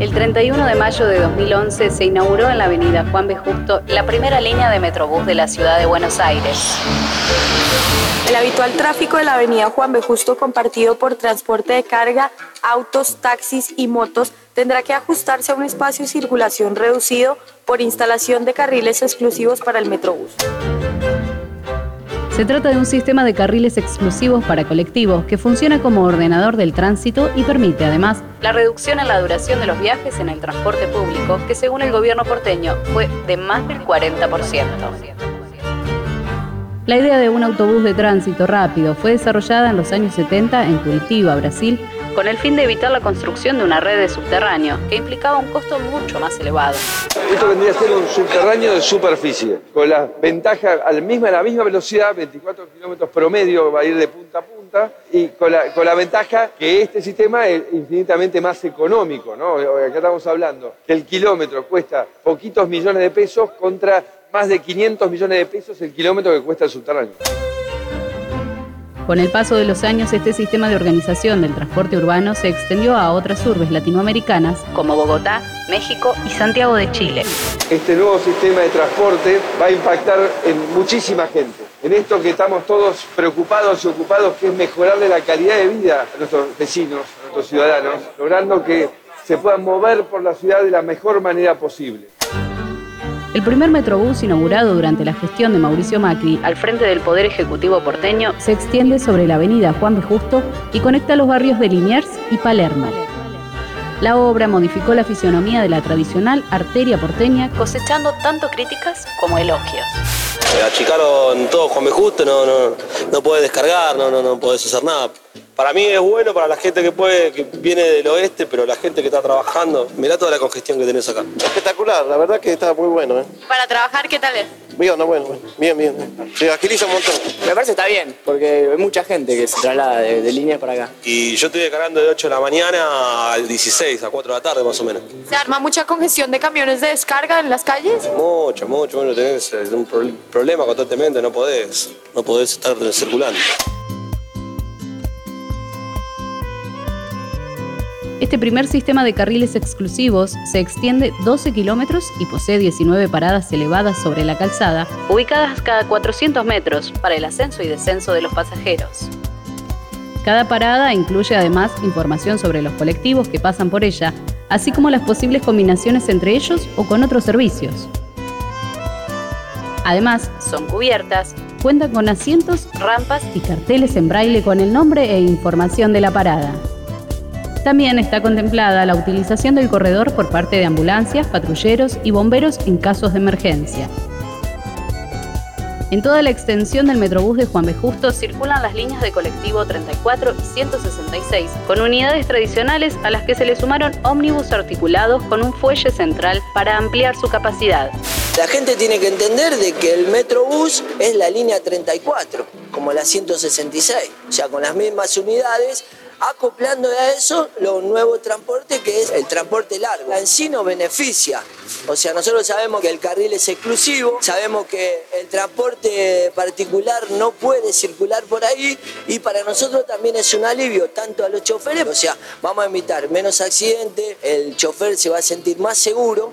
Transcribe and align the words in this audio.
El 0.00 0.14
31 0.14 0.64
de 0.64 0.74
mayo 0.76 1.04
de 1.04 1.20
2011 1.20 1.90
se 1.90 2.04
inauguró 2.06 2.48
en 2.48 2.56
la 2.56 2.64
avenida 2.64 3.04
Juan 3.10 3.26
B. 3.26 3.36
Justo 3.36 3.82
la 3.86 4.06
primera 4.06 4.40
línea 4.40 4.70
de 4.70 4.80
Metrobús 4.80 5.26
de 5.26 5.34
la 5.34 5.46
ciudad 5.46 5.78
de 5.78 5.84
Buenos 5.84 6.18
Aires. 6.20 6.78
El 8.26 8.34
habitual 8.34 8.72
tráfico 8.72 9.18
de 9.18 9.24
la 9.24 9.34
avenida 9.34 9.68
Juan 9.68 9.92
B. 9.92 10.00
Justo 10.00 10.38
compartido 10.38 10.94
por 10.94 11.16
transporte 11.16 11.74
de 11.74 11.82
carga, 11.82 12.30
autos, 12.62 13.16
taxis 13.16 13.74
y 13.76 13.88
motos 13.88 14.32
tendrá 14.54 14.82
que 14.82 14.94
ajustarse 14.94 15.52
a 15.52 15.54
un 15.54 15.64
espacio 15.64 16.06
de 16.06 16.08
circulación 16.08 16.76
reducido 16.76 17.36
por 17.66 17.82
instalación 17.82 18.46
de 18.46 18.54
carriles 18.54 19.02
exclusivos 19.02 19.60
para 19.60 19.80
el 19.80 19.86
Metrobús. 19.90 20.34
Se 22.30 22.44
trata 22.44 22.70
de 22.70 22.76
un 22.76 22.86
sistema 22.86 23.24
de 23.24 23.34
carriles 23.34 23.76
exclusivos 23.76 24.42
para 24.44 24.64
colectivos 24.64 25.24
que 25.24 25.36
funciona 25.36 25.80
como 25.80 26.02
ordenador 26.04 26.56
del 26.56 26.72
tránsito 26.72 27.30
y 27.34 27.42
permite 27.42 27.84
además 27.84 28.22
la 28.40 28.52
reducción 28.52 29.00
en 29.00 29.08
la 29.08 29.20
duración 29.20 29.60
de 29.60 29.66
los 29.66 29.78
viajes 29.80 30.18
en 30.20 30.28
el 30.28 30.40
transporte 30.40 30.86
público, 30.86 31.38
que 31.46 31.54
según 31.54 31.82
el 31.82 31.92
gobierno 31.92 32.24
porteño 32.24 32.76
fue 32.94 33.08
de 33.26 33.36
más 33.36 33.66
del 33.68 33.80
40%. 33.84 34.64
La 36.86 36.96
idea 36.96 37.18
de 37.18 37.28
un 37.28 37.44
autobús 37.44 37.84
de 37.84 37.94
tránsito 37.94 38.46
rápido 38.46 38.94
fue 38.94 39.12
desarrollada 39.12 39.70
en 39.70 39.76
los 39.76 39.92
años 39.92 40.14
70 40.14 40.66
en 40.66 40.78
Curitiba, 40.78 41.36
Brasil, 41.36 41.78
con 42.14 42.26
el 42.28 42.38
fin 42.38 42.56
de 42.56 42.64
evitar 42.64 42.90
la 42.90 43.00
construcción 43.00 43.58
de 43.58 43.64
una 43.64 43.80
red 43.80 43.98
de 43.98 44.08
subterráneo, 44.08 44.78
que 44.88 44.96
implicaba 44.96 45.38
un 45.38 45.50
costo 45.52 45.78
mucho 45.78 46.18
más 46.20 46.38
elevado. 46.40 46.76
Esto 47.32 47.48
vendría 47.48 47.70
a 47.70 47.74
ser 47.74 47.90
un 47.90 48.06
subterráneo 48.06 48.74
de 48.74 48.80
superficie, 48.80 49.58
con 49.72 49.88
la 49.88 50.08
ventaja 50.20 50.72
a 50.84 50.92
la 50.92 51.00
misma, 51.00 51.30
la 51.30 51.42
misma 51.42 51.64
velocidad, 51.64 52.14
24 52.14 52.68
kilómetros 52.74 53.10
promedio, 53.10 53.70
va 53.72 53.80
a 53.80 53.84
ir 53.84 53.96
de 53.96 54.08
punta 54.08 54.38
a 54.38 54.42
punta, 54.42 54.92
y 55.12 55.28
con 55.28 55.52
la, 55.52 55.72
con 55.72 55.84
la 55.84 55.94
ventaja 55.94 56.50
que 56.58 56.82
este 56.82 57.02
sistema 57.02 57.46
es 57.48 57.62
infinitamente 57.72 58.40
más 58.40 58.64
económico. 58.64 59.36
¿no? 59.36 59.56
Acá 59.56 59.96
estamos 59.96 60.26
hablando 60.26 60.74
que 60.86 60.92
el 60.92 61.04
kilómetro 61.04 61.64
cuesta 61.66 62.06
poquitos 62.22 62.68
millones 62.68 63.02
de 63.02 63.10
pesos 63.10 63.50
contra 63.52 64.04
más 64.32 64.48
de 64.48 64.60
500 64.60 65.10
millones 65.10 65.38
de 65.38 65.46
pesos 65.46 65.80
el 65.82 65.92
kilómetro 65.92 66.32
que 66.32 66.40
cuesta 66.42 66.64
el 66.64 66.70
subterráneo. 66.70 67.14
Con 69.10 69.18
el 69.18 69.28
paso 69.28 69.56
de 69.56 69.64
los 69.64 69.82
años, 69.82 70.12
este 70.12 70.32
sistema 70.32 70.68
de 70.68 70.76
organización 70.76 71.40
del 71.40 71.52
transporte 71.52 71.96
urbano 71.96 72.36
se 72.36 72.46
extendió 72.46 72.94
a 72.94 73.10
otras 73.10 73.44
urbes 73.44 73.72
latinoamericanas 73.72 74.60
como 74.72 74.94
Bogotá, 74.94 75.42
México 75.68 76.14
y 76.24 76.30
Santiago 76.30 76.76
de 76.76 76.92
Chile. 76.92 77.24
Este 77.68 77.96
nuevo 77.96 78.20
sistema 78.20 78.60
de 78.60 78.68
transporte 78.68 79.40
va 79.60 79.66
a 79.66 79.70
impactar 79.72 80.16
en 80.44 80.74
muchísima 80.74 81.26
gente. 81.26 81.64
En 81.82 81.92
esto 81.92 82.22
que 82.22 82.30
estamos 82.30 82.64
todos 82.66 83.04
preocupados 83.16 83.84
y 83.84 83.88
ocupados, 83.88 84.36
que 84.36 84.46
es 84.46 84.54
mejorarle 84.54 85.08
la 85.08 85.22
calidad 85.22 85.56
de 85.56 85.66
vida 85.66 86.02
a 86.02 86.16
nuestros 86.16 86.56
vecinos, 86.56 87.00
a 87.00 87.22
nuestros 87.22 87.48
ciudadanos, 87.48 87.94
logrando 88.16 88.62
que 88.62 88.90
se 89.24 89.38
puedan 89.38 89.64
mover 89.64 90.04
por 90.04 90.22
la 90.22 90.34
ciudad 90.34 90.62
de 90.62 90.70
la 90.70 90.82
mejor 90.82 91.20
manera 91.20 91.58
posible. 91.58 92.06
El 93.32 93.44
primer 93.44 93.70
Metrobús 93.70 94.24
inaugurado 94.24 94.74
durante 94.74 95.04
la 95.04 95.14
gestión 95.14 95.52
de 95.52 95.60
Mauricio 95.60 96.00
Macri 96.00 96.40
al 96.42 96.56
frente 96.56 96.84
del 96.84 96.98
Poder 96.98 97.26
Ejecutivo 97.26 97.78
porteño 97.84 98.34
se 98.38 98.50
extiende 98.50 98.98
sobre 98.98 99.28
la 99.28 99.36
avenida 99.36 99.72
Juan 99.78 99.94
B. 99.94 100.02
Justo 100.02 100.42
y 100.72 100.80
conecta 100.80 101.14
los 101.14 101.28
barrios 101.28 101.60
de 101.60 101.68
Liniers 101.68 102.08
y 102.32 102.38
Palermo. 102.38 102.90
La 104.00 104.16
obra 104.16 104.48
modificó 104.48 104.94
la 104.94 105.04
fisionomía 105.04 105.62
de 105.62 105.68
la 105.68 105.80
tradicional 105.80 106.42
arteria 106.50 106.98
porteña, 106.98 107.50
cosechando 107.56 108.12
tanto 108.20 108.48
críticas 108.48 109.06
como 109.20 109.38
elogios. 109.38 109.86
Achicaron 110.66 111.46
todo 111.50 111.68
Juan 111.68 111.84
B. 111.84 111.90
Justo, 111.92 112.24
no, 112.24 112.44
no, 112.44 112.76
no 113.12 113.22
podés 113.22 113.42
descargar, 113.42 113.96
no, 113.96 114.10
no, 114.10 114.22
no 114.22 114.40
podés 114.40 114.66
hacer 114.66 114.82
nada. 114.82 115.08
Para 115.60 115.74
mí 115.74 115.84
es 115.84 116.00
bueno 116.00 116.32
para 116.32 116.48
la 116.48 116.56
gente 116.56 116.82
que 116.82 116.90
puede, 116.90 117.32
que 117.32 117.44
viene 117.58 117.82
del 117.82 118.06
oeste, 118.06 118.46
pero 118.46 118.64
la 118.64 118.76
gente 118.76 119.02
que 119.02 119.08
está 119.08 119.20
trabajando, 119.20 119.88
mirá 119.98 120.16
toda 120.16 120.30
la 120.30 120.38
congestión 120.38 120.78
que 120.78 120.86
tenés 120.86 121.06
acá. 121.10 121.22
Espectacular, 121.36 122.06
la 122.06 122.16
verdad 122.16 122.40
que 122.40 122.54
está 122.54 122.72
muy 122.72 122.88
bueno. 122.88 123.20
¿eh? 123.20 123.24
Para 123.46 123.66
trabajar, 123.66 124.08
¿qué 124.08 124.18
tal 124.18 124.34
es? 124.36 124.46
Bien, 124.78 124.96
no, 124.96 125.04
bueno, 125.04 125.38
bien, 125.58 125.76
bien. 125.76 126.32
Se 126.34 126.50
agiliza 126.50 126.86
un 126.86 126.92
montón. 126.92 127.12
Me 127.46 127.52
parece 127.54 127.66
que 127.74 127.82
está 127.82 127.86
bien, 127.86 128.16
porque 128.24 128.70
hay 128.72 128.78
mucha 128.78 129.04
gente 129.04 129.36
que 129.36 129.46
se 129.46 129.60
traslada 129.60 129.98
de, 129.98 130.22
de 130.22 130.32
líneas 130.32 130.58
para 130.58 130.72
acá. 130.72 130.88
Y 131.04 131.36
yo 131.36 131.48
estoy 131.48 131.60
descargando 131.60 132.00
de 132.00 132.08
8 132.08 132.28
de 132.30 132.34
la 132.34 132.40
mañana 132.40 133.32
al 133.34 133.46
16, 133.46 134.02
a 134.02 134.08
4 134.08 134.32
de 134.32 134.38
la 134.38 134.42
tarde 134.42 134.64
más 134.64 134.80
o 134.80 134.84
menos. 134.84 135.02
¿Se 135.28 135.36
arma 135.36 135.58
mucha 135.58 135.84
congestión 135.84 136.30
de 136.30 136.40
camiones 136.40 136.80
de 136.80 136.86
descarga 136.88 137.38
en 137.40 137.50
las 137.50 137.64
calles? 137.64 138.08
Mucho, 138.16 138.66
mucho. 138.66 138.96
Bueno, 138.96 139.14
tenés 139.14 139.52
eh, 139.52 139.58
un 139.72 139.84
pro- 139.84 140.08
problema 140.32 140.64
constantemente, 140.64 141.20
no 141.20 141.30
podés, 141.30 141.90
no 142.14 142.22
podés 142.22 142.52
estar 142.52 142.74
circulando. 142.94 143.38
Este 148.20 148.38
primer 148.38 148.66
sistema 148.66 149.02
de 149.02 149.14
carriles 149.14 149.56
exclusivos 149.56 150.36
se 150.44 150.60
extiende 150.60 151.10
12 151.24 151.52
kilómetros 151.52 152.04
y 152.20 152.26
posee 152.26 152.58
19 152.58 153.08
paradas 153.08 153.50
elevadas 153.50 153.96
sobre 153.96 154.24
la 154.24 154.36
calzada, 154.36 154.86
ubicadas 155.08 155.62
cada 155.62 155.84
400 155.88 156.44
metros 156.44 156.92
para 157.00 157.14
el 157.14 157.24
ascenso 157.24 157.62
y 157.62 157.68
descenso 157.68 158.12
de 158.12 158.20
los 158.20 158.34
pasajeros. 158.34 159.08
Cada 160.22 160.46
parada 160.48 160.92
incluye 160.92 161.34
además 161.34 161.72
información 161.82 162.38
sobre 162.38 162.60
los 162.60 162.74
colectivos 162.74 163.26
que 163.26 163.40
pasan 163.40 163.70
por 163.70 163.84
ella, 163.84 164.12
así 164.50 164.70
como 164.70 164.90
las 164.90 165.00
posibles 165.00 165.40
combinaciones 165.40 166.10
entre 166.10 166.32
ellos 166.32 166.68
o 166.76 166.84
con 166.84 167.02
otros 167.02 167.24
servicios. 167.24 167.88
Además, 169.86 170.30
son 170.46 170.66
cubiertas, 170.66 171.34
cuentan 171.62 171.92
con 171.92 172.06
asientos, 172.06 172.68
rampas 172.74 173.22
y 173.34 173.40
carteles 173.40 173.96
en 173.96 174.10
braille 174.10 174.42
con 174.42 174.60
el 174.60 174.74
nombre 174.74 175.10
e 175.10 175.20
información 175.20 175.94
de 175.94 176.02
la 176.02 176.10
parada. 176.10 176.52
También 177.64 177.98
está 177.98 178.22
contemplada 178.22 178.86
la 178.86 178.94
utilización 178.94 179.54
del 179.54 179.68
corredor 179.68 180.14
por 180.14 180.30
parte 180.30 180.56
de 180.56 180.64
ambulancias, 180.64 181.26
patrulleros 181.26 181.98
y 182.02 182.10
bomberos 182.10 182.58
en 182.66 182.78
casos 182.78 183.12
de 183.12 183.18
emergencia. 183.18 183.88
En 185.90 186.02
toda 186.02 186.22
la 186.22 186.30
extensión 186.30 186.86
del 186.86 186.98
Metrobús 186.98 187.36
de 187.36 187.46
Juan 187.46 187.66
B. 187.66 187.74
Justo 187.74 188.12
circulan 188.12 188.62
las 188.62 188.74
líneas 188.74 189.02
de 189.02 189.10
colectivo 189.10 189.66
34 189.66 190.34
y 190.38 190.54
166, 190.54 191.50
con 191.66 191.80
unidades 191.80 192.28
tradicionales 192.28 192.94
a 193.02 193.10
las 193.10 193.24
que 193.24 193.34
se 193.34 193.44
le 193.44 193.56
sumaron 193.56 193.92
ómnibus 194.04 194.52
articulados 194.52 195.22
con 195.24 195.42
un 195.42 195.52
fuelle 195.52 195.90
central 195.90 196.40
para 196.54 196.78
ampliar 196.78 197.16
su 197.16 197.28
capacidad. 197.28 197.90
La 198.38 198.46
gente 198.46 198.76
tiene 198.76 199.00
que 199.00 199.08
entender 199.08 199.56
de 199.56 199.72
que 199.72 199.92
el 199.92 200.06
Metrobús 200.06 200.84
es 201.00 201.16
la 201.16 201.28
línea 201.28 201.60
34, 201.60 202.46
como 202.70 202.92
la 202.92 203.04
166, 203.04 204.10
o 204.28 204.32
sea, 204.32 204.48
con 204.48 204.62
las 204.62 204.76
mismas 204.76 205.16
unidades, 205.18 205.84
acoplando 206.20 206.88
a 206.88 207.12
eso 207.12 207.48
los 207.60 207.82
nuevos 207.82 208.20
transportes 208.20 208.80
que 208.80 209.02
es 209.02 209.10
el 209.10 209.26
transporte 209.26 209.78
largo. 209.78 210.12
En 210.12 210.26
sí 210.26 210.50
beneficia, 210.64 211.42
o 211.86 211.96
sea, 211.96 212.12
nosotros 212.12 212.46
sabemos 212.46 212.80
que 212.80 212.90
el 212.90 212.98
carril 212.98 213.32
es 213.32 213.48
exclusivo, 213.48 214.18
sabemos 214.20 214.66
que 214.66 215.06
el 215.14 215.28
transporte 215.28 216.30
particular 216.34 217.10
no 217.12 217.32
puede 217.32 217.72
circular 217.72 218.22
por 218.24 218.44
ahí 218.44 218.78
y 219.06 219.18
para 219.20 219.42
nosotros 219.44 219.86
también 219.86 220.16
es 220.16 220.34
un 220.34 220.44
alivio, 220.44 220.90
tanto 220.90 221.24
a 221.24 221.28
los 221.28 221.42
choferes, 221.42 221.86
o 221.86 221.94
sea, 221.94 222.16
vamos 222.42 222.64
a 222.64 222.68
evitar 222.68 223.08
menos 223.10 223.40
accidentes, 223.40 224.16
el 224.22 224.56
chofer 224.56 224.98
se 224.98 225.08
va 225.08 225.18
a 225.18 225.22
sentir 225.22 225.58
más 225.58 225.78
seguro 225.78 226.32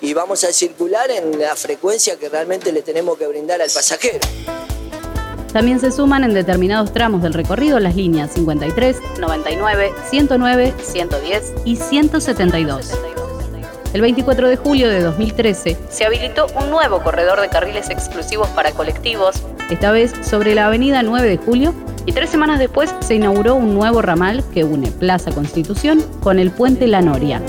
y 0.00 0.14
vamos 0.14 0.44
a 0.44 0.52
circular 0.52 1.10
en 1.10 1.38
la 1.38 1.54
frecuencia 1.56 2.18
que 2.18 2.28
realmente 2.28 2.72
le 2.72 2.82
tenemos 2.82 3.18
que 3.18 3.26
brindar 3.26 3.60
al 3.60 3.70
pasajero. 3.70 4.59
También 5.52 5.80
se 5.80 5.90
suman 5.90 6.24
en 6.24 6.32
determinados 6.32 6.92
tramos 6.92 7.22
del 7.22 7.34
recorrido 7.34 7.80
las 7.80 7.96
líneas 7.96 8.32
53, 8.32 8.96
99, 9.20 9.92
109, 10.08 10.74
110 10.80 11.52
y 11.64 11.76
172. 11.76 12.92
El 13.92 14.02
24 14.02 14.48
de 14.48 14.56
julio 14.56 14.88
de 14.88 15.02
2013 15.02 15.76
se 15.88 16.04
habilitó 16.06 16.46
un 16.60 16.70
nuevo 16.70 17.02
corredor 17.02 17.40
de 17.40 17.48
carriles 17.48 17.90
exclusivos 17.90 18.48
para 18.50 18.70
colectivos, 18.70 19.42
esta 19.68 19.90
vez 19.90 20.14
sobre 20.22 20.54
la 20.54 20.66
avenida 20.66 21.02
9 21.02 21.28
de 21.28 21.36
julio, 21.38 21.74
y 22.06 22.12
tres 22.12 22.30
semanas 22.30 22.60
después 22.60 22.94
se 23.00 23.16
inauguró 23.16 23.56
un 23.56 23.74
nuevo 23.74 24.00
ramal 24.00 24.44
que 24.54 24.62
une 24.62 24.90
Plaza 24.92 25.32
Constitución 25.32 26.02
con 26.20 26.38
el 26.38 26.52
puente 26.52 26.86
La 26.86 27.02
Noria. 27.02 27.42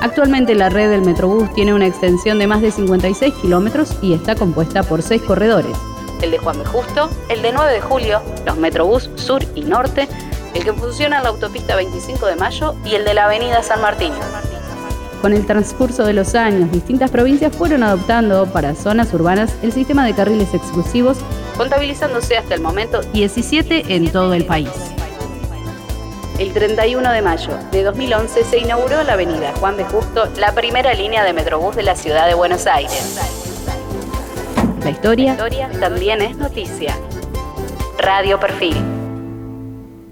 Actualmente 0.00 0.54
la 0.54 0.70
red 0.70 0.90
del 0.90 1.02
Metrobús 1.02 1.52
tiene 1.52 1.74
una 1.74 1.86
extensión 1.86 2.38
de 2.38 2.46
más 2.46 2.62
de 2.62 2.70
56 2.70 3.34
kilómetros 3.34 3.96
y 4.00 4.14
está 4.14 4.34
compuesta 4.34 4.82
por 4.82 5.02
seis 5.02 5.20
corredores. 5.20 5.76
El 6.22 6.30
de 6.30 6.38
Juan 6.38 6.58
B. 6.58 6.64
Justo, 6.64 7.10
el 7.28 7.42
de 7.42 7.52
9 7.52 7.72
de 7.72 7.80
julio, 7.80 8.22
los 8.46 8.56
Metrobús 8.56 9.10
Sur 9.16 9.44
y 9.54 9.62
Norte, 9.62 10.08
el 10.54 10.64
que 10.64 10.72
funciona 10.72 11.18
en 11.18 11.24
la 11.24 11.28
autopista 11.28 11.76
25 11.76 12.26
de 12.26 12.36
Mayo 12.36 12.74
y 12.84 12.94
el 12.94 13.04
de 13.04 13.14
la 13.14 13.26
avenida 13.26 13.62
San 13.62 13.82
Martín. 13.82 14.12
Con 15.20 15.34
el 15.34 15.44
transcurso 15.44 16.04
de 16.06 16.14
los 16.14 16.34
años, 16.34 16.72
distintas 16.72 17.10
provincias 17.10 17.54
fueron 17.54 17.82
adoptando 17.82 18.46
para 18.46 18.74
zonas 18.74 19.12
urbanas 19.12 19.54
el 19.62 19.70
sistema 19.70 20.06
de 20.06 20.14
carriles 20.14 20.54
exclusivos, 20.54 21.18
contabilizándose 21.58 22.38
hasta 22.38 22.54
el 22.54 22.62
momento 22.62 23.02
17 23.12 23.94
en 23.94 24.10
todo 24.10 24.32
el 24.32 24.46
país. 24.46 24.70
El 26.40 26.54
31 26.54 27.12
de 27.12 27.20
mayo 27.20 27.50
de 27.70 27.82
2011 27.82 28.44
se 28.44 28.56
inauguró 28.56 29.02
la 29.02 29.12
avenida 29.12 29.52
Juan 29.60 29.76
B. 29.76 29.84
Justo 29.84 30.24
la 30.38 30.54
primera 30.54 30.94
línea 30.94 31.22
de 31.22 31.34
Metrobús 31.34 31.76
de 31.76 31.82
la 31.82 31.94
ciudad 31.94 32.26
de 32.26 32.32
Buenos 32.32 32.66
Aires. 32.66 33.20
La 34.82 34.88
historia 34.88 35.36
también 35.78 36.22
es 36.22 36.38
noticia. 36.38 36.96
Radio 37.98 38.40
Perfil. 38.40 38.99